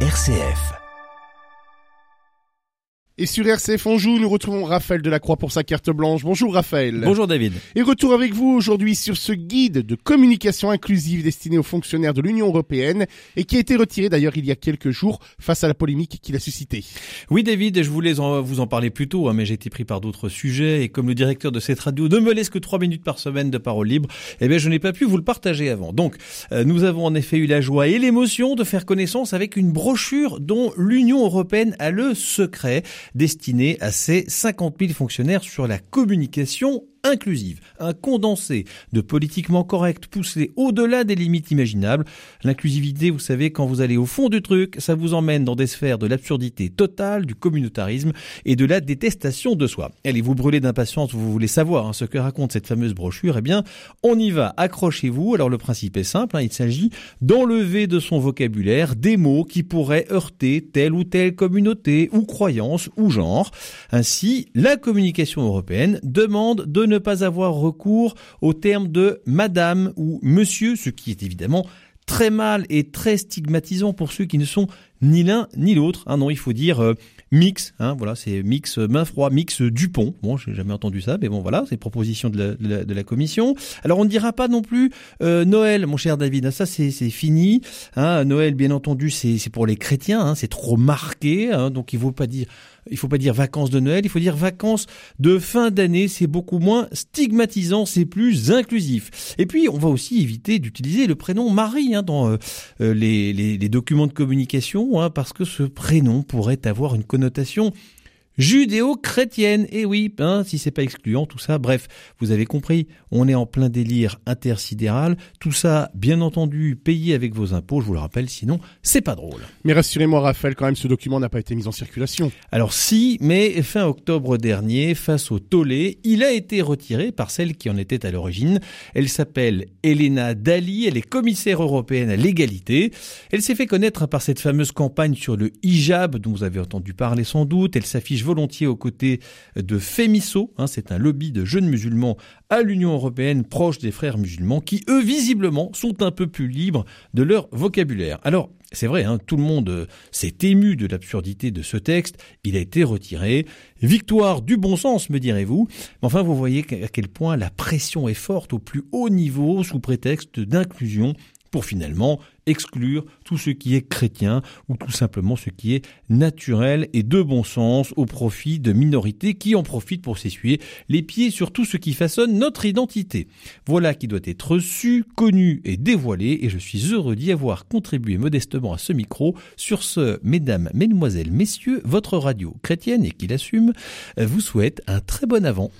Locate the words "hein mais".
19.30-19.46